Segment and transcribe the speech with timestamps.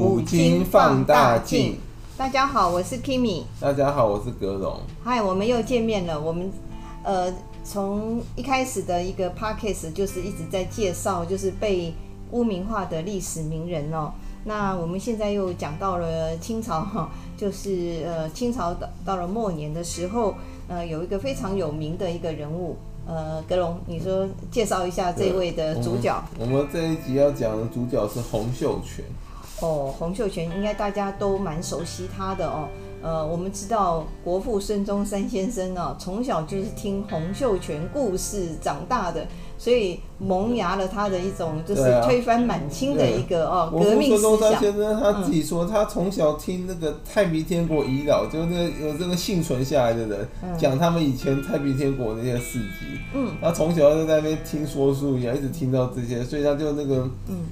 [0.00, 1.76] 古今放大镜。
[2.16, 3.42] 大家好，我是 Kimi。
[3.60, 4.80] 大家好，我是格龙。
[5.04, 6.18] 嗨，我们又见面了。
[6.18, 6.50] 我们
[7.02, 7.30] 呃，
[7.62, 11.92] 从一开始的一个 podcast 就是一直在介绍，就是被
[12.30, 14.12] 污名化的历史名人哦。
[14.44, 20.34] 那我们现在又讲到了清朝哈，就是呃，清朝到到了末年的时候，
[20.68, 22.76] 呃，有一个非常有名的一个人物。
[23.04, 26.22] 呃，格龙，你说介绍一下这位的主角。
[26.38, 29.04] 我们，我们这一集要讲的主角是洪秀全。
[29.62, 32.68] 哦，洪秀全应该大家都蛮熟悉他的哦。
[33.00, 39.26] 呃，我们知道国父孙中山先生呢，从小就是听洪秀全故事长大的，
[39.58, 44.20] 所以萌芽了他的一种就是推翻满清的一个、啊、哦革命思想。
[44.20, 53.00] 孙中山先生他自己说，他从小听那个太平天国遗老，就那个有这个幸存下来的人讲他们以前太平天国那些事迹。
[53.14, 57.42] 嗯，他从小就在那边听说书一样，一直听到这些，所以他就那个嗯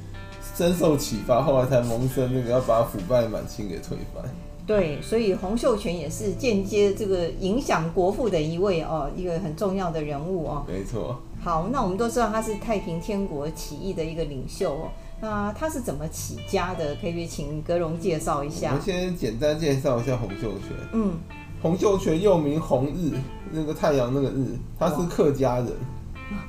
[0.61, 4.23] 深受启发，后来才萌生那个要把腐败满清给推翻。
[4.67, 10.67] 对，所以洪秀全也是间接这个影响国父的一位哦，一个很重要的人物哦。
[10.69, 11.19] 没错。
[11.43, 14.89] 好，那我们都知道他是太平天国起义的一个领袖哦。
[15.23, 16.95] 那他是怎么起家的？
[16.97, 18.75] 可以请格荣介绍一下。
[18.77, 20.77] 我先简单介绍一下洪秀全。
[20.93, 21.15] 嗯，
[21.63, 23.15] 洪秀全又名洪日，
[23.51, 25.69] 那个太阳那个日，他是客家人。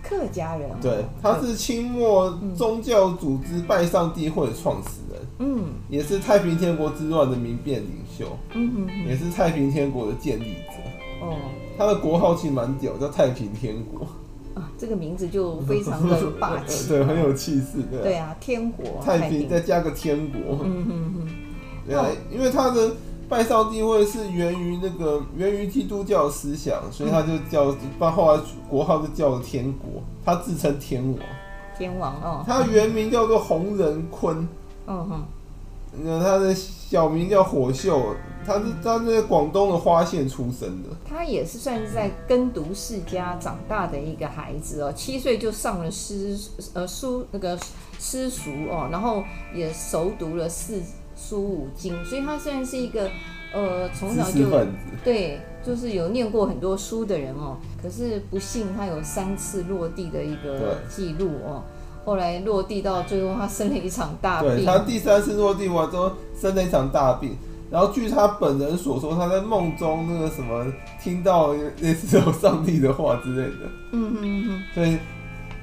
[0.04, 0.70] 客家人。
[0.82, 5.22] 对，他是清末宗教组织拜上帝会的创始人。
[5.40, 11.26] 嗯，也是太平天国之乱的民变领袖，嗯哼，哼，也是太平天国的建立者。
[11.26, 11.38] 哦，
[11.78, 14.06] 他的国号其实蛮屌，叫太平天国。
[14.54, 17.82] 啊，这个名字就非常的霸气， 对，很有气势。
[17.90, 20.60] 对，对啊，天国太平，太平再加个天国。
[20.64, 21.28] 嗯哼哼。
[21.88, 22.92] 对啊，因为他的
[23.32, 31.18] 拜上帝会是源于那个源于基督教思想，所以他就叫，到后来国号就叫天国，他自称天王。
[31.78, 34.46] 天王哦，他原名叫做洪仁坤。
[34.86, 35.24] 嗯哼，
[36.04, 38.14] 那他的小名叫火秀，
[38.46, 40.90] 他是他是在广东的花县出生的。
[41.08, 46.38] 他也是算是在耕读世家长大的一个孩子哦，七岁就上了诗
[46.74, 47.58] 呃书那个
[47.98, 49.24] 诗塾哦，然后
[49.56, 50.82] 也熟读了四
[51.22, 53.10] 书五经，所以他虽然是一个
[53.54, 54.50] 呃从小就
[55.04, 61.64] 对，就是有念过很多书的人哦，可是不幸他有三次落地的一个记录哦。
[62.04, 64.56] 后来落地到最后，他生了一场大病。
[64.56, 67.38] 对，他第三次落地完之后，生了一场大病。
[67.70, 70.66] 然后据他本人所说，他在梦中那个什么
[71.02, 73.70] 听到类似有上帝的话之类的。
[73.92, 74.64] 嗯嗯嗯。
[74.74, 74.98] 所以，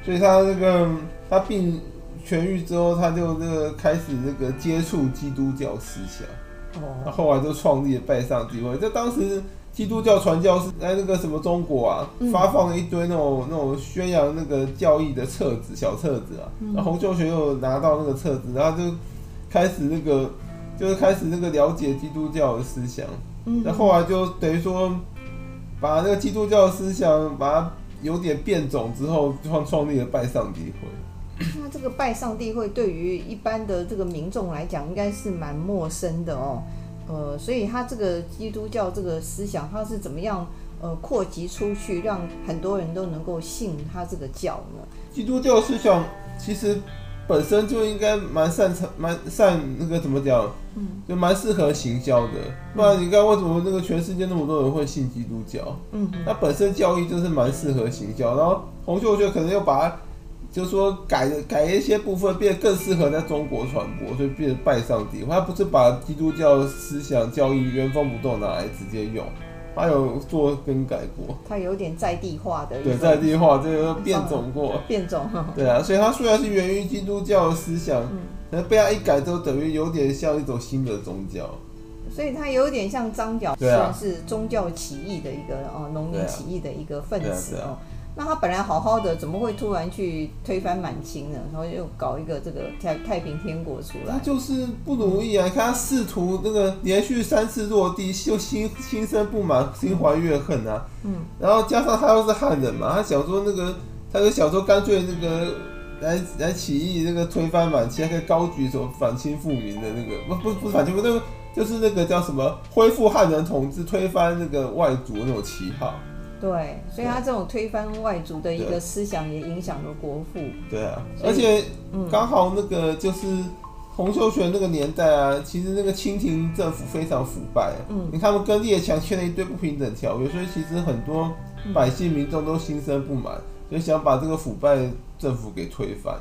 [0.05, 0.89] 所以他那个
[1.29, 1.81] 他病
[2.29, 6.83] 痊愈之后，他就那个开始那个接触基督教思想。
[6.83, 6.89] 哦。
[7.05, 9.43] 他后来就创立了拜上帝会，在当时。
[9.71, 16.51] 基督教传教士在那个什么中国啊，发放了一堆那种那种宣扬那个教义的册子、小册子啊。
[16.75, 18.93] 然后洪秀全又拿到那个册子，然后就
[19.49, 20.29] 开始那个
[20.77, 23.07] 就是开始那个了解基督教的思想。
[23.63, 24.93] 然后后来就等于说
[25.81, 27.73] 把那个基督教思想把它
[28.03, 30.89] 有点变种之后，创创立了拜上帝会。
[31.61, 36.63] 那这个拜上帝会对于一般的这个民众来讲，应该是蛮陌生的哦。
[37.09, 40.47] 呃，所以他这个基督教这个思想，他是怎么样
[40.81, 44.83] 呃扩及出去，让很多人都能够信他这个教呢？
[45.13, 46.05] 基督教思想
[46.39, 46.79] 其实
[47.27, 52.33] 本身就应该蛮擅长、蛮善那个怎么讲，嗯，就蛮适合行销的。
[52.75, 55.77] 不然你看为什么那个全世界那么多人会信基督教？
[55.93, 59.97] 嗯，那本身教义就是蛮适合行销，然后洪秀全可能又把它。
[60.51, 65.25] 就是说改改一些部分，变得更适合在中国传播，所以变成拜上帝。
[65.29, 69.25] 他不是把基督教思想教义原封不动拿来直接用，
[69.77, 71.37] 他有做更改过。
[71.47, 72.83] 他有点在地化的。
[72.83, 74.81] 对，在地化这个变种过。
[74.89, 75.29] 变种。
[75.55, 78.03] 对啊，所以他虽然是源于基督教的思想，
[78.51, 81.49] 但被他一改之后，等于有点像一种新的宗教。
[82.11, 87.77] 所以他有点像张角，虽然是宗教起义的一个哦，农民起义的一个分子哦。
[88.19, 91.39] 那他本来好好的，怎么会突然去推翻满清呢？
[91.53, 94.15] 然后又搞一个这个太太平天国出来？
[94.15, 95.47] 他就是不如意啊！
[95.47, 100.85] 你看他试图那个连续三次落地，就心心生不满，心怀怨恨啊。
[101.05, 101.15] 嗯。
[101.39, 103.73] 然后加上他又是汉人嘛，他想说那个，
[104.13, 105.55] 他就想说干脆那个
[106.01, 111.23] 来来起义，那个推翻满清，还可以高举什么反清复明的那个，不不不是反清复，那个
[111.55, 115.95] 就是那个叫什么恢复汉人统治，推翻那个外族那种旗号。
[116.41, 120.41] 对，所以他这种推翻外族的一个思想也影响了国父。
[120.71, 121.65] 对啊，而且
[122.11, 123.27] 刚好那个就是
[123.97, 127.73] 洪秀全那个年代啊，其实那个清廷政府非常腐败。
[127.89, 131.33] 嗯，你看他们跟列强签了一堆不平等条约，所以其实很多
[131.75, 133.35] 百姓民众都心生不满。
[133.71, 134.79] 就想把这个腐败
[135.19, 136.15] 政府给推翻。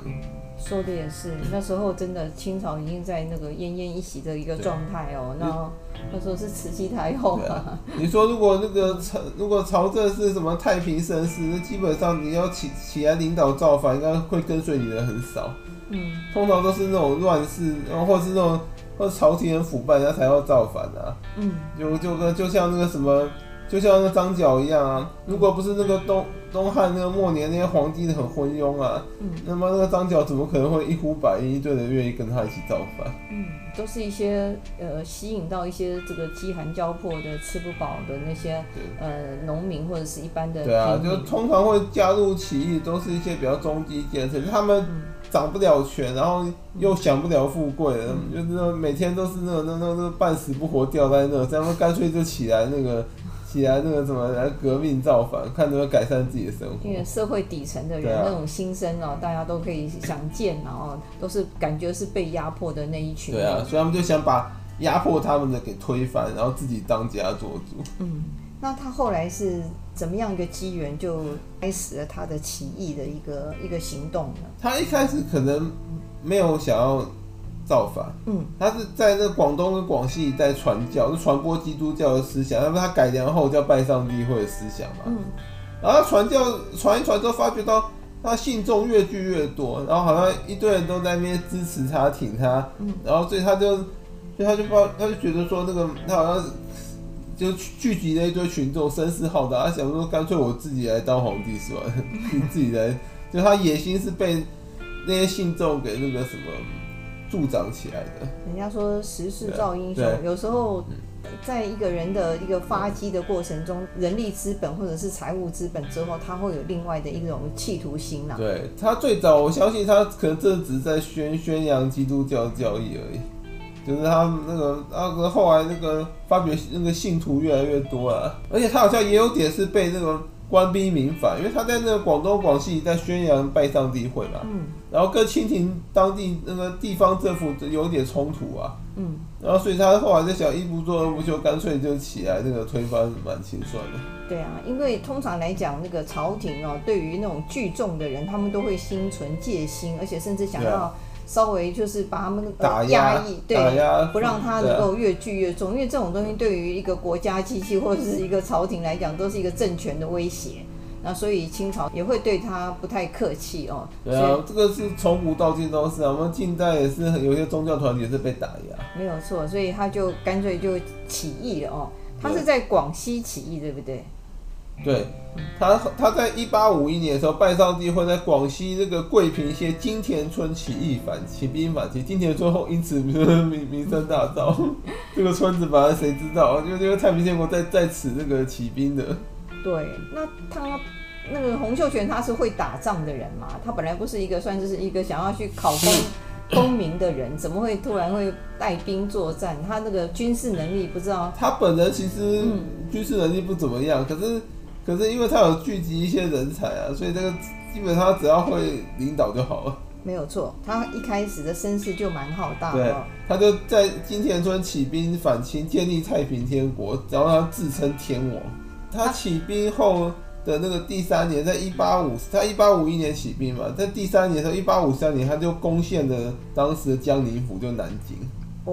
[0.59, 5.35] 说的也是，那时候真的清朝已经在那个奄奄一息的一个状态哦。
[5.39, 5.69] 那
[6.11, 7.79] 那时候是慈禧太后嘛、啊。
[7.95, 15.49] 你说如果那个朝如果朝政是什么太平盛世，那基本上你要起起来领导造反，应该会跟随你的人很少。
[15.89, 18.59] 嗯，通常都是那种乱世，然后或者是那种
[18.97, 21.15] 或者朝廷很腐败，人家才要造反啊。
[21.37, 23.29] 嗯，就就跟就像那个什么。
[23.69, 33.13] 就像那个张角一样啊，如果不是那个东东汉那个末年那些皇帝很昏庸啊，嗯，那么那个张角怎么可能会一呼百应，一堆人愿意跟他一起造反？
[33.31, 33.45] 嗯，
[33.77, 38.63] 都是一些呃吸引到一些这个饥寒交迫的、吃不饱的那些
[38.99, 40.63] 呃农民或者是一般的。
[40.63, 44.85] 对啊，就通常会加入起义，都是一些比较中低阶层，他们
[45.29, 46.45] 掌不了权，然后
[46.77, 47.93] 又享不了富贵，
[48.33, 53.05] 嗯，就是每天都是那个那那那半死不活吊在那，这样干脆就起来那个。
[53.57, 56.75] 起来那个什么来革命造反，看能不能改善自己的生活。
[56.87, 63.33] 因为社会底层的人、啊、那种心声哦，大家都可以想见，然后都是感觉是被压迫的那一群。
[63.33, 67.83] 对啊，所以他们就想把压迫他们的给推翻，然后自己当家做主。
[67.99, 68.23] 嗯，
[68.61, 69.61] 那他后来是
[69.93, 71.21] 怎么样一个机缘，就
[71.59, 74.47] 开始了他的起义的一个一个行动呢？
[74.61, 75.71] 他一开始可能
[76.23, 77.05] 没有想要。
[77.67, 85.17] 造反，嗯，他是在那广东跟广西一带传教，就传播基督教的思想，那么他改良后叫拜上帝会的思想嘛，嗯，
[85.83, 86.39] 然后他传教
[86.77, 87.91] 传一传之后，发觉到
[88.23, 93.85] 他信众越聚越多，然后好像一堆人都在那边支持他、挺他，嗯，然后所以他就，所
[94.37, 96.45] 以他就不，他就觉得说那个他好像
[97.37, 101.81] 就聚集了一堆群众，声势浩大，他想说干脆我自己来当皇帝是吧？
[102.49, 102.97] 自己来，
[103.33, 104.41] 就他野心是被
[105.05, 106.43] 那些信众给那个什么。
[107.29, 108.27] 助长起来的。
[108.45, 110.83] 人家说时势造英雄，有时候
[111.45, 118.35] 在一个人的一个发迹的过程中，人力资本或者是财务资本之后，他会有另外的一种企图心呐。
[118.37, 123.19] 对，他最早，我相信他可能这只是在宣宣扬基督教教义而已，
[123.87, 130.21] 就是他那个啊，后来那个发觉那个信徒越来越多了，而且他好像也有点是被那个。
[130.49, 134.61] 官逼民反，因为他在那个广东、广西在宣扬拜上帝会嘛，嗯，
[134.91, 143.99] 然后跟清廷当地那个地方政府有点冲突啊，嗯，然后所以他后来就想一不做二不休，干脆就起来那个推翻满清算了。
[144.29, 150.93] 对啊，因为通常来讲，那个朝廷哦，对于那种聚众的人，他们都会心存戒心，而且甚至想要。
[151.27, 153.57] 稍微就是把他们打压抑，对，
[154.13, 160.61] 不让他能够越聚越众，因为这种东西对于一个国家机器或者是一个朝廷来讲，都是一个政权的威胁。
[161.03, 163.87] 那所以清朝也会对他不太客气哦。
[164.03, 168.77] 对啊，这个是从古到今都是啊，我们近代也是有些宗教团体也是被打压。
[168.97, 170.77] 没有错，所以他就干脆就
[171.07, 171.89] 起义了哦。
[172.21, 174.03] 他是在广西起义，对不对？
[174.83, 175.07] 对，
[175.59, 184.55] 他他在一八五一年的时候，拜上帝会在广西这个桂平县金田村起义反起兵反击，金田村后因此名名声大噪。
[185.15, 189.03] 这个村子本来谁知道，就因为太平天国在在此这个起兵的。
[189.67, 190.79] 对，那他
[191.31, 193.47] 那个洪秀全他是会打仗的人嘛？
[193.65, 195.93] 他本来不是一个算是一个想要去考功
[196.51, 199.57] 功名的人，怎么会突然会带兵作战？
[199.67, 201.33] 他那个军事能力不知道。
[201.37, 202.45] 他本人其实
[202.89, 204.41] 军事能力不怎么样，可是。
[204.85, 207.29] 可是因为他有聚集一些人才啊，所以这个
[207.73, 209.77] 基本上只要会领导就好了。
[210.01, 212.85] 没有错，他一开始的声势就蛮浩大的。
[212.85, 212.95] 对，
[213.27, 218.41] 他就在金田村起兵反清，建立太平天国，然后他自称天王。
[218.91, 220.11] 他起兵后
[220.45, 228.17] 的那个第三年，在一八五，他一八五一年起兵嘛，在第三年的时候，一八五三年他就攻陷了当时的江宁府，就南京。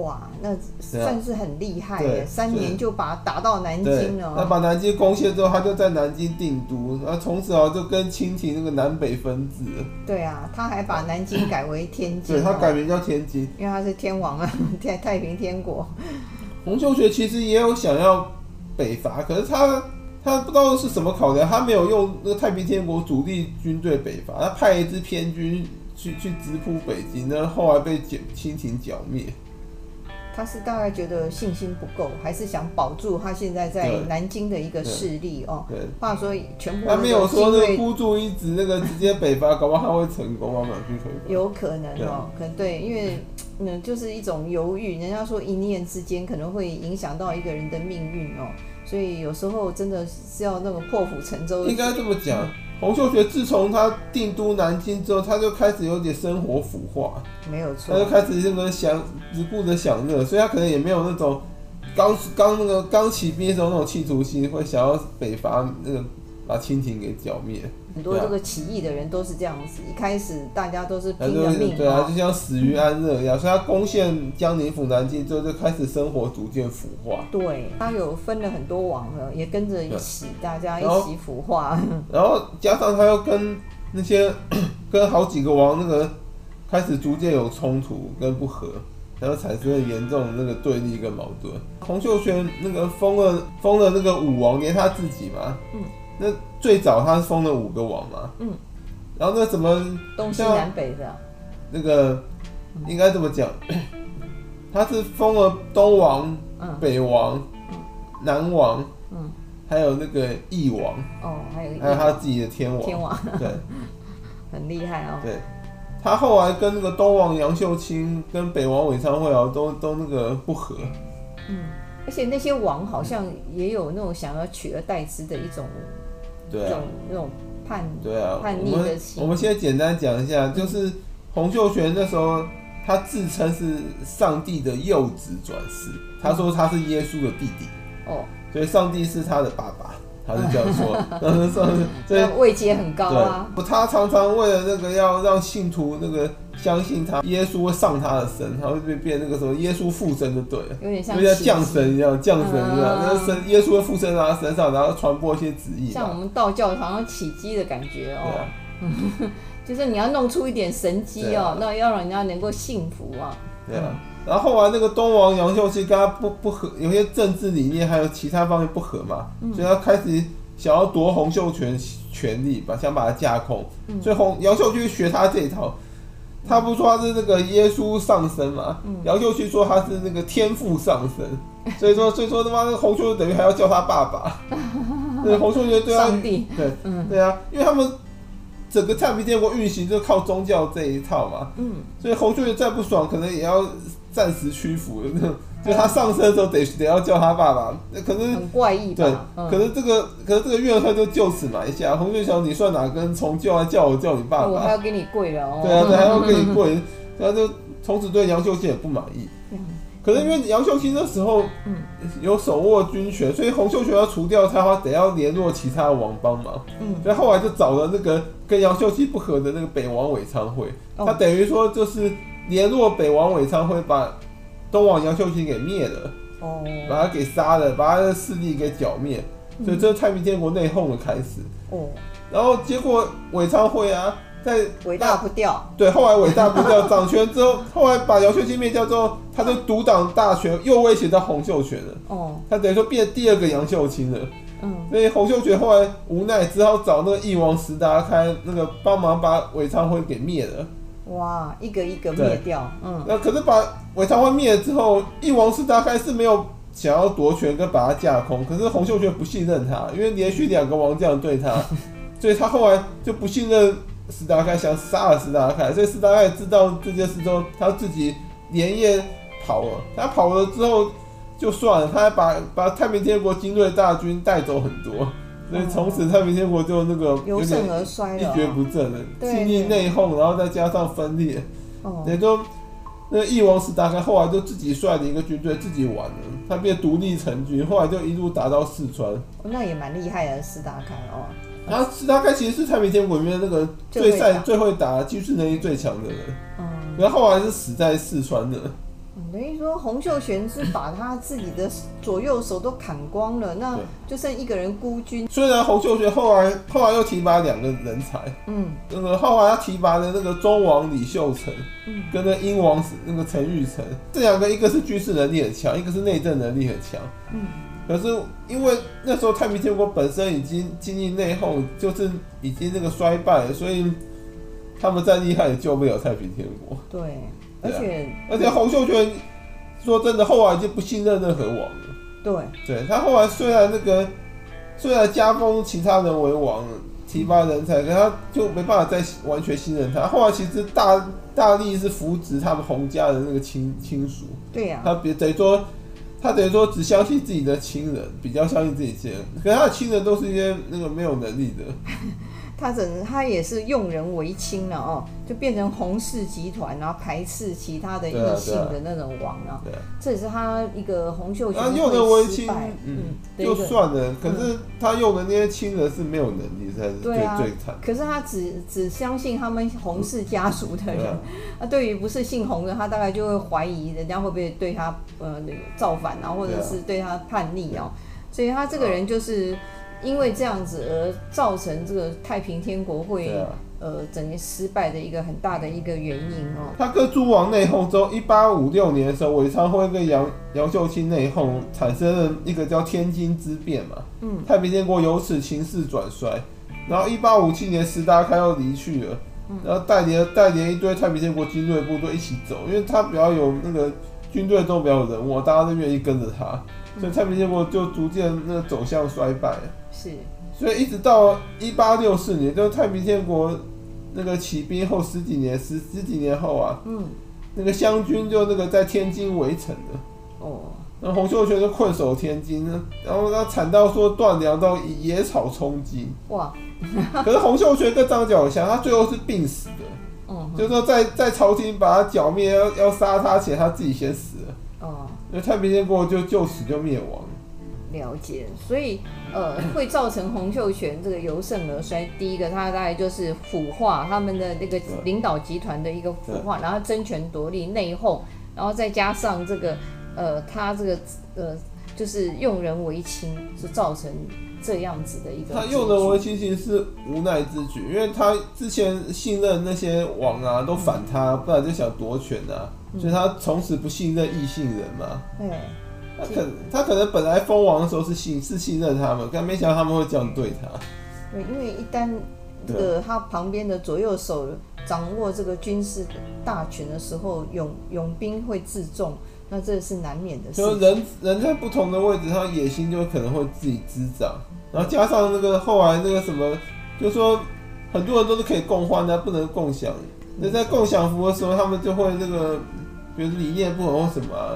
[0.01, 0.49] 哇，那
[0.81, 2.25] 算是很厉害耶！
[2.27, 4.33] 三年就把打到南京了。
[4.35, 9.63] 那把南京攻陷之后，他就在南京定都，然后从此啊就跟清廷那个南北分治。
[10.05, 12.35] 对啊，他还把南京改为天津。
[12.35, 14.51] 对，他改名叫天津，因为他是天王啊，
[14.83, 15.87] 太太平天国。
[16.65, 18.29] 洪秀全其实也有想要
[18.75, 19.81] 北伐，可是他
[20.25, 25.65] 他不知道是什么考量，他没有用那个太平天国主力军队北伐，他派一支偏军
[25.95, 28.01] 去去直扑北京，那后来被
[28.33, 29.25] 清廷剿灭。
[30.35, 35.63] 他是大概觉得信心不够，还是想保住他现在在南京的一个势力哦。
[35.69, 36.87] 对，话说全部。
[36.87, 41.33] 他没有说那个孤注一掷，那个直接北伐，搞不好他会成功，慢慢去推。
[41.33, 43.19] 有可能哦，可能对，因为
[43.59, 44.99] 嗯，就是一种犹豫。
[44.99, 48.49] 人家说一念之间可能会影响到一个人的命运哦，
[48.85, 51.65] 所以有时候真的是要那个破釜沉舟。
[51.67, 52.41] 应该这么讲。
[52.43, 52.49] 嗯
[52.81, 59.01] 洪秀全自从他定都南京之后，他就开始有点生活腐化，没有错，他就开始那个享
[59.33, 61.41] 只顾着享乐，所以他可能也没有那种
[61.95, 66.03] 刚刚那个刚起兵的时候那种企图心，会想要北伐那个
[66.45, 67.61] 把清廷给剿灭。
[67.95, 73.39] 很多这个起义的人都是这样子，一开始大家都是拼了命，对啊，就像死于安乐一样。
[73.39, 77.25] 所以他攻陷江宁府南京之后，就开始生活逐渐腐化。
[77.31, 81.79] 对，他有分了很多王了，也跟着一起，大家一起腐化。
[82.11, 83.55] 然后加上他又跟
[83.93, 84.29] 那些
[84.91, 86.09] 跟好几个王那个
[86.69, 88.67] 开始逐渐有冲突跟不和。
[89.17, 91.53] 然后产生了严重的那个对立跟矛盾。
[91.79, 95.57] 洪秀全那个封了封了那个武王，连他自己嘛。
[95.73, 95.79] 嗯。
[96.19, 96.27] 那
[96.65, 98.31] 最早他是封了五个王嘛。
[98.39, 98.51] 嗯。
[99.19, 99.85] 然后那什么
[100.17, 101.15] 东西南北的。
[101.69, 102.23] 那个
[102.87, 103.47] 应该这么讲，
[104.73, 106.35] 他是封了东王、
[106.79, 107.39] 北王、
[108.23, 109.31] 南王，嗯，
[109.69, 110.95] 还有那个翼王。
[111.21, 112.81] 哦，还有还有他自己的天王。
[112.81, 113.15] 天王。
[113.37, 113.47] 对。
[114.51, 115.19] 很厉害哦。
[115.21, 115.35] 对。
[116.01, 120.75] 他后来跟那个东王杨秀清跟北王韦昌会啊，都都那个不和。
[121.47, 121.65] 嗯，
[122.07, 125.63] 而且那些王好像也有那种想要取而代之的一种，
[126.49, 127.29] 对啊，那种
[127.67, 129.21] 叛对啊叛逆的心。
[129.21, 130.91] 我们现在简单讲一下，就是
[131.33, 132.45] 洪秀全那时候
[132.85, 137.65] 他自称是上帝的幼子转世，他说他是耶稣的弟弟
[138.07, 138.23] 哦，
[138.53, 139.95] 所以上帝是他的爸爸。
[140.27, 141.69] 他是这样说， 然后说，
[142.07, 143.47] 所以位阶很高啊。
[143.67, 146.27] 他常常为了那个要让信徒那个
[146.65, 155.91] 相信他，耶稣会上他的身，他会变变那个什么耶稣附身就对了，有点像降神一样，降神一样，那个神耶稣会附身在他身上，然后传播一些旨意。
[155.91, 158.41] 像我们道教好像起乩的感觉哦，
[159.63, 163.37] 就是你要弄出一点神机哦，那要让人家能够信服啊。
[163.67, 163.95] 对啊。
[164.25, 170.23] 然后后来那个东王杨秀清跟他不不合，有些政治理念还有其他方面不合嘛，嗯、所以他开始
[170.57, 171.77] 想要夺洪秀全
[172.11, 173.63] 权力，把想把他架空。
[173.87, 175.75] 嗯、所以洪杨秀清学他这一套，
[176.47, 181.25] 他不说他是那个耶稣上身嘛，然后又去说他是那个天父上身，
[181.79, 184.39] 所以说 所以说他妈那个洪秀全等于还要叫他爸爸，
[185.23, 186.45] 对洪秀全对啊，对，
[186.83, 187.91] 嗯、对啊，因为他们
[188.69, 193.65] 整个太平天国运行就靠宗教这一套嘛，嗯，所以洪秀全再不爽，可能也要。
[194.15, 195.35] 暂时屈服的那种，
[195.65, 198.93] 就他上车的时候得得要叫他爸爸，那可能很怪异。
[198.93, 201.95] 对，可能这个可能这个怨恨就就此埋下。
[201.95, 203.35] 洪秀全，你算哪根葱？
[203.37, 205.61] 就要叫我叫你爸爸，我还要给你跪了哦。
[205.63, 206.79] 对啊，对，还要给你跪，
[207.17, 209.27] 然后就从此对杨秀清也不满意。
[210.03, 211.41] 可是因为杨秀清那时候
[212.21, 216.63] 有手握军权，所以洪秀全要除掉他的话，得要联络其他的王帮忙。
[216.79, 222.11] 嗯，所以后来就找了那个跟杨秀清不合的那个北王韦昌辉，他等于说就是。
[222.47, 224.07] 联络北王韦昌辉把
[224.75, 229.23] 东王杨秀清给灭了，哦，把他给杀了，把他的势力给剿灭，
[229.63, 231.39] 所以这是太平天国内讧的开始。
[231.69, 231.87] 哦，
[232.29, 241.93] 然后结果韦昌辉啊，在尾大不掉，对，后来尾大不掉，掌权之后， 后来把杨秀清灭掉之后，他就独掌大权，又威胁到洪秀全了。
[242.09, 244.19] 哦，他等于说变第二个杨秀清了。
[244.61, 250.67] 嗯，所以洪秀全后来无奈，只好找那个翼王石达开那个帮忙把韦昌辉给灭了。
[251.05, 261.53] 哇，一个一个灭掉，嗯，那可是把韦昌会灭了之后，翼王石达开是没有想要夺权跟把他架空，可是洪秀全不信任他，因为连续两个王这样对他，
[262.19, 263.77] 所以他后来就不信任
[264.09, 268.15] 石达开，想杀了石达开，所以石达开知道这件事之后，他自己
[268.51, 269.03] 连夜
[269.45, 270.87] 跑了，他跑了之后
[271.37, 275.07] 就算了，他还把把太平天国精锐大军带走很多。
[275.51, 281.43] 所以从此太平天国就那个由盛而衰了，一蹶不振了，经历内讧，然后再加上分裂，
[282.07, 282.39] 也就
[283.11, 286.15] 那个翼王石达开后来就自己率领一个军队自己玩了，
[286.49, 289.13] 他变独立成军，后来就一路打到四川。
[289.43, 291.29] 那也蛮厉害的石达开哦。
[291.69, 296.19] 然后石达开其实是太平天国里面那个最善、最会打、军事能力最强的人，
[296.59, 296.65] 嗯，
[296.97, 298.57] 然后后来是死在四川的。
[299.31, 301.69] 等于说洪秀全是把他自己的
[302.01, 305.27] 左右手都砍光了，那就剩一个人孤军。
[305.29, 311.53] 虽然洪秀全后来后来又提拔两个人才，嗯，那个后来他提拔的那个忠王李秀成，
[311.87, 317.01] 嗯，跟那英王那个陈玉成，这两个一个是军事能力很强，一个是内政能力很强，
[317.33, 317.45] 嗯，
[317.87, 318.07] 可是
[318.47, 323.89] 因为那时候太平天国本身已经经历内讧，就是已经那个衰败了，所以
[324.79, 326.77] 他们再厉害也救不了太平天国。
[326.89, 327.01] 对。
[327.65, 329.11] 而且而且洪秀全
[329.83, 331.71] 说真的，后来就不信任任何王了。
[332.23, 332.33] 对，
[332.65, 334.07] 对他后来虽然那个
[334.77, 336.63] 虽然加封其他人为王，
[337.07, 340.07] 提拔人才，可他就没办法再完全信任他。
[340.07, 344.25] 后来其实大大力是扶植他们洪家的那个亲亲属。
[344.51, 345.63] 对呀、啊，他别等于说
[346.21, 351.63] 他等于说只相信自己的亲人，比较相信自己亲人，可是他的亲人都是一些那个没有能力的。
[352.57, 359.59] 他整他也是用人唯亲了哦，就变成洪氏集团，然后排斥其他的异性的那种王啊。
[359.63, 362.49] 对，这也是他一个洪秀全他用人唯亲，
[362.85, 364.15] 嗯，就算了。
[364.21, 367.75] 可是他用的那些亲人是没有能力，才是最最惨。
[367.81, 371.17] 可是他只只相信他们洪氏家族的人，
[371.59, 377.91] 那，对于不是姓洪的，他大概就会怀疑人家会不会对他呃那个造反啊，或者是对他叛逆哦。
[378.31, 379.57] 所以他这个人就是。
[380.05, 383.47] 因为这样子而造成这个太平天国会、啊、
[383.79, 386.71] 呃整个失败的一个很大的一个原因哦。
[386.77, 393.97] 他跟诸王内讧之后，一八五六年的时候，韦昌辉跟杨杨秀清内讧，产生了一个叫天津之变嘛。
[394.21, 394.37] 嗯。
[394.47, 396.39] 太平天国由此形势转衰。
[396.87, 399.17] 然后一八五七年，石达开又离去了，
[399.65, 403.91] 然后带领带领一堆太平天国精锐部队一起走，因为他比较有那个
[404.31, 406.63] 军队中比较有人物，大家都愿意跟着他，
[406.99, 409.55] 所以太平天国就逐渐那个走向衰败。
[409.97, 410.11] 是，
[410.53, 413.57] 所以一直到一八六四年，就是太平天国
[414.13, 417.05] 那个起兵后十几年，十十几年后啊，嗯，
[417.55, 419.99] 那个湘军就那个在天津围城了，
[420.39, 420.61] 哦，
[421.01, 422.69] 那洪秀全就困守天津，
[423.05, 426.53] 然后他惨到说断粮到以野草充饥，哇，
[427.23, 437.21] 可是洪秀全跟张角祥，他最后是病死的，哦，就是说在在朝廷把他剿灭要要杀他前，他自己先死了，哦，那太平天国就就此就灭亡。
[437.95, 438.99] 了解，所以
[439.33, 442.07] 呃， 会造成洪秀全这个由盛而衰。
[442.19, 448.21] 第一个，他大概就是腐化他们的那个领导集团的一个腐化，然后争权夺利、内讧，
[448.55, 449.77] 然后再加上这个
[450.15, 450.99] 呃，他这个
[451.35, 451.57] 呃，
[451.95, 454.11] 就是用人为亲，是造成
[454.61, 455.53] 这样子的一个。
[455.53, 465.21] 他用人为亲其实是无奈之举，因为他之前信任那些王啊都反他，不然就想夺权啊，所以他从此不信任异性人嘛。
[465.39, 465.49] 对。
[466.17, 470.67] 他可他可能本来封王的时候是信是信任他们，但没想到他们会这样对他。
[471.31, 472.09] 对，因为一旦
[472.65, 474.47] 这个他旁边的左右手
[474.87, 476.05] 掌握这个军事
[476.45, 479.17] 大权的时候，勇勇兵会自重，
[479.49, 480.61] 那这是难免的事。
[480.61, 484.35] 就人人在不同的位置上，野心就可能会自己滋长，
[484.71, 486.57] 然后加上那个后来那个什么，
[487.01, 487.39] 就说
[487.91, 489.93] 很多人都是可以共患难，不能共享。
[490.37, 492.57] 那在共享福的时候，他们就会那个，
[493.17, 494.55] 比如理念不同或什么啊。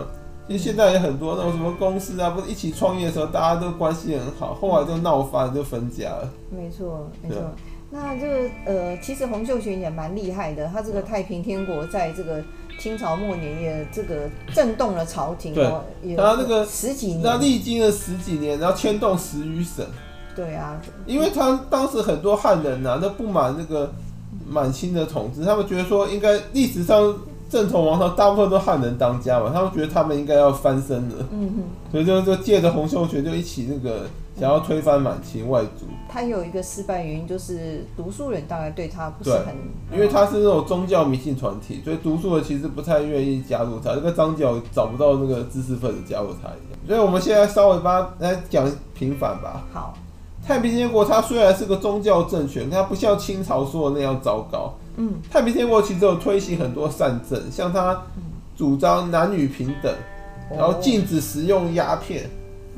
[0.50, 6.28] 其实现在也很多那种什么公司啊，不是一起创业的时候，大家都关系很好，后来就闹翻，就分家了。
[6.50, 7.38] 没错，没错。
[7.92, 12.44] 那这个呃，其实洪秀全也蛮厉害的，他这个太平天国在这个
[12.80, 15.54] 清朝末年也这个震动了朝廷。
[15.54, 15.66] 对，
[16.18, 19.86] 他那个十几年，他历经了十几年，然后牵动十余省。
[20.36, 23.94] 对啊，因为他当时很多汉人呐、啊，都不满那个
[24.48, 27.16] 满清的统治，他们觉得说应该历史上。
[27.50, 34.06] 正统王朝大部分都汉人当家嘛，他们觉得他们应该要翻身了，嗯哼，所以就就借着洪秀全就一起那个
[34.40, 35.88] 想要推翻满清外族。
[36.08, 39.56] 他有一个失败原因就是读书人大概对他不是很，
[39.92, 46.80] 因为他是那种宗教迷信团体，所以读书人其实不太愿意加入他，这个张角找不到那个知识分子加入他一样。
[46.88, 49.64] 所以我们现在稍微把它来讲平反吧。
[49.74, 49.94] 好，
[50.46, 54.74] 太平天国它虽然是个宗教政权，它不像清朝说的那样糟糕。
[55.02, 57.98] 嗯，太平天国其实有推行很多善政，像他
[58.58, 59.94] 主张男女平等，
[60.52, 62.30] 然后禁止食用鸦片，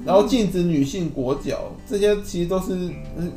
[0.05, 1.57] 然后禁止女性裹脚，
[1.89, 2.77] 这些其实都是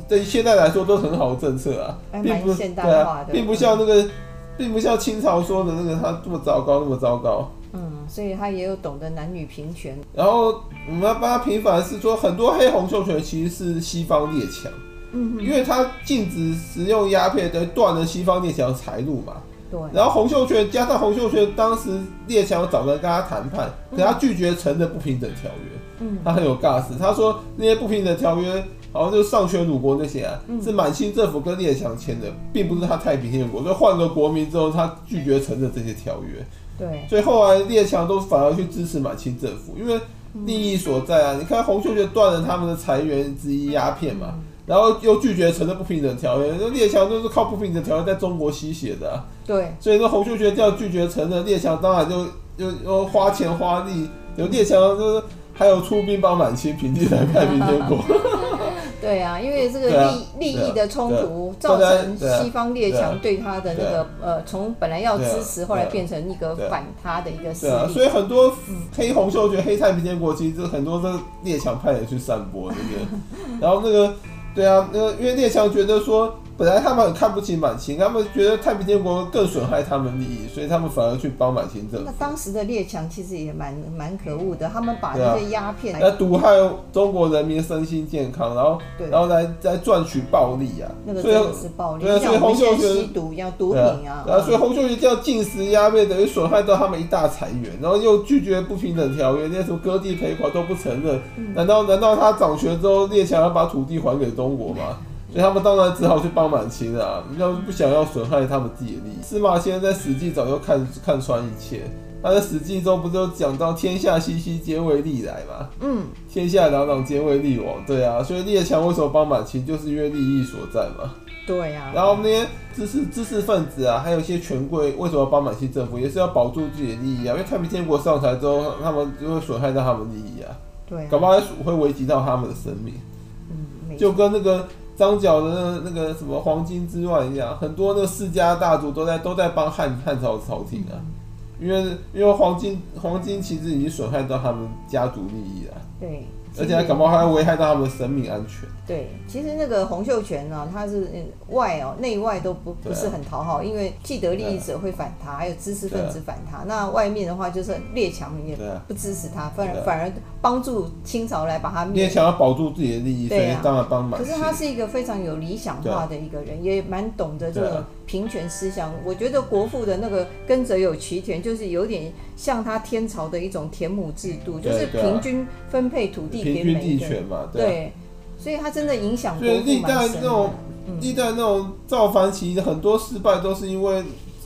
[0.07, 4.07] 对于现在来说都很好的政策啊，并不对啊，并不像那个，
[4.55, 7.51] 并不像清朝说的那个他这么糟糕，那么糟糕。
[7.73, 9.97] 嗯，所以他也有懂得男女平权。
[10.13, 14.71] 然后我们要帮他平反的是说，很多黑红秀全其实是西方列强。
[15.15, 19.33] 嗯，因为他禁止食用鸦片，等于断了西方列强的财路嘛。
[19.71, 19.79] 对。
[19.93, 21.97] 然后洪秀全加上洪秀全当时
[22.27, 25.79] 列强找人跟他谈判，可他拒绝承认不平等条约。
[26.01, 26.17] 嗯。
[26.23, 33.63] 他很有 gas，他说那些不平等条约好像就是丧权辱国那些啊，嗯、是满清政府跟列强签的，并不是他太平天国。
[33.63, 36.45] 所以换个国民之后，他拒绝承认这些条约。
[36.77, 37.05] 对。
[37.09, 39.99] 所以后来列强都反而去支持满清政府，因为
[40.45, 41.35] 利益所在啊。
[41.39, 44.35] 你看洪秀全断了他们的财源之一鸦片嘛。
[44.65, 49.23] 然后又拒绝承认不平等条约，那列强都是靠不平等条约在中国吸血的、啊。
[49.45, 52.25] 对，所以说洪秀全这样拒绝承认，列强当然就
[52.57, 55.23] 又又花钱花力，有列强就是
[55.53, 58.03] 还有出兵帮满清平定南太平天国。
[58.99, 67.71] 对啊，因为这个利、啊、利益的冲突造成西方列强对他的那个呃，从本来要支持，后来变成一个反他的一个势力。
[67.71, 68.51] 啊、所以很多
[68.97, 71.07] 黑洪秀全、黑太平天国，其实很多是
[71.43, 73.05] 列强派人去散播，这个？
[73.61, 74.11] 然后那个。
[74.55, 82.05] 对啊，那个因为列强觉得说，本来他们很看不起满清，他们觉得太平天国更损害他们利益，所以他们反而去帮满清政府。
[82.05, 86.47] 那当时的列强其实也蛮蛮可恶的，他们把那些鸦片来毒害
[86.93, 90.89] 中国人民身心健康，然后对然后来来赚取暴利啊。
[91.05, 104.97] 那个真的是暴利，对啊，所以洪秀全吸毒要毒品啊，啊，所以洪秀全这样禁食鸦片，等于损害到他们一大财源，然后又拒绝不平等条约，那些什么割地赔款都不承认，嗯、难道难道他掌权之后列强要把土地还给中国吗？
[105.35, 109.21] 所以他们当然只好去帮满清啊，要不想要损害他们自己的利益。
[109.21, 111.91] 司马迁在《史记》早就看看穿一切，
[112.23, 115.67] 他在《史记》中不就讲到天下熙熙，皆为利来嘛？
[115.81, 117.85] 嗯，天下攘攘，皆为利往。
[117.85, 121.11] 对啊，所以列强为什么帮满清，就是因为利益所在嘛。
[121.45, 121.91] 对呀、啊。
[121.93, 127.33] 然后那些知识知识分子啊，还有一些权贵，为什么要帮满清政府，也是要保住自己的利益啊。
[127.33, 130.55] 因为太平天国上台之后，他们就会损害到他们利益啊。
[130.87, 131.07] 对、啊。
[131.11, 131.33] 搞不好
[131.65, 132.93] 会危及到他们的生命。
[133.49, 134.65] 嗯，就跟那个。
[134.95, 140.95] 张角的那那个什么黄巾之乱一样，很多那个世家大族都在都在帮汉汉朝朝廷啊，
[141.59, 145.73] 因为因为黄巾黄巾其实已经损害到他们家族利益了。
[145.99, 146.25] 对。
[146.59, 148.67] 而且还感冒，还会危害到他们的生命安全。
[148.87, 151.07] 对，其实那个洪秀全呢，他是
[151.49, 156.63] 外哦，内外都不不是很讨好，因为既得利益者会反他，还有知识分子反他。
[156.65, 158.55] 那外面的话就是列强也
[158.87, 162.03] 不支持他，反而反而帮助清朝来把他灭。
[162.03, 164.19] 列强要保住自己的利益，所以当然帮忙。
[164.19, 168.93] 可是他是一个非常有理想化的一个人，也蛮懂得这个平权思想。
[169.03, 176.43] 我觉得国父的那个耕者有其田，就是有点像他天朝的一种田亩制度，就是平均分配土地。
[176.43, 177.93] 平均地权嘛，对，对，
[178.37, 179.37] 所以他真的影响。
[179.39, 180.51] 所以历代那种
[180.99, 184.03] 历、嗯、代那种造反起义很多失败都是因为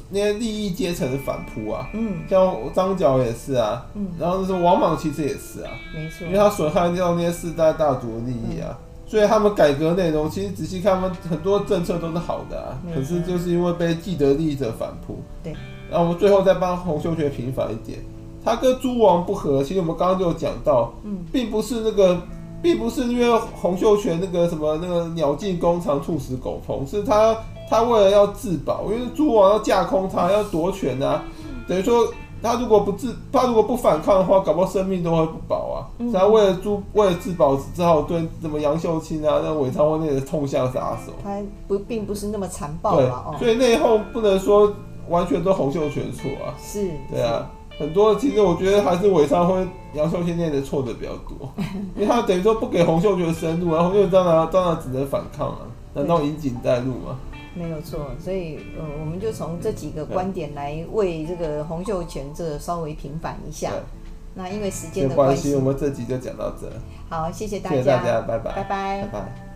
[0.10, 1.90] 那些利益阶层的反扑啊。
[1.94, 3.86] 嗯，像张角也是啊。
[3.96, 5.72] 嗯，然后就是王莽其实也是啊。
[5.94, 8.70] 没错，因为他损害掉那些世代大族的利益啊。
[8.72, 12.78] 嗯、所以他们改革内容其实仔细看，他们很多政策都是好的啊。
[12.94, 15.18] 可是就是因为被既得利益者反扑。
[15.44, 15.52] 对。
[15.90, 17.98] 然后我们最后再帮洪秀全平反一点。
[18.46, 20.94] 他跟诸王不和，其实我们刚刚就有讲到，
[21.32, 22.22] 并不是那个，
[22.62, 27.36] 并不是因为洪秀全那个什么那个鸟尽弓藏，兔死狗烹，是他
[27.68, 31.24] 他为了要自保，因为诸王要架空他，要夺权啊，
[31.68, 32.08] 等于说
[32.42, 35.88] 他如果不自，他如果不反抗的话，搞不好生命都会不保啊。
[35.98, 41.14] 所以他为了诸为了自保，只好对什么杨秀清啊、那韦昌辉那些痛下杀手。
[41.24, 43.36] 他不并不是那么残暴了哦。
[43.40, 44.72] 所以内讧不能说
[45.08, 46.54] 完全都洪秀全错啊。
[46.62, 47.50] 是，对啊。
[47.78, 51.50] 很多其实我觉得还是韦昌辉、杨秀清那的错的比较多，
[51.96, 55.60] 因为他等于说不给洪秀全深入，然后洪秀全当然当然只能反抗了，
[55.94, 57.18] 难道引颈带路吗？
[57.56, 63.72] 没有错，所以呃，我们就从这几个观点来为这个洪秀全这稍微平反一下。
[64.40, 66.72] 那因为时间的关系，我们这集就讲到这。
[67.10, 69.49] 好，谢谢大家，谢谢大家，拜拜，拜拜，拜拜。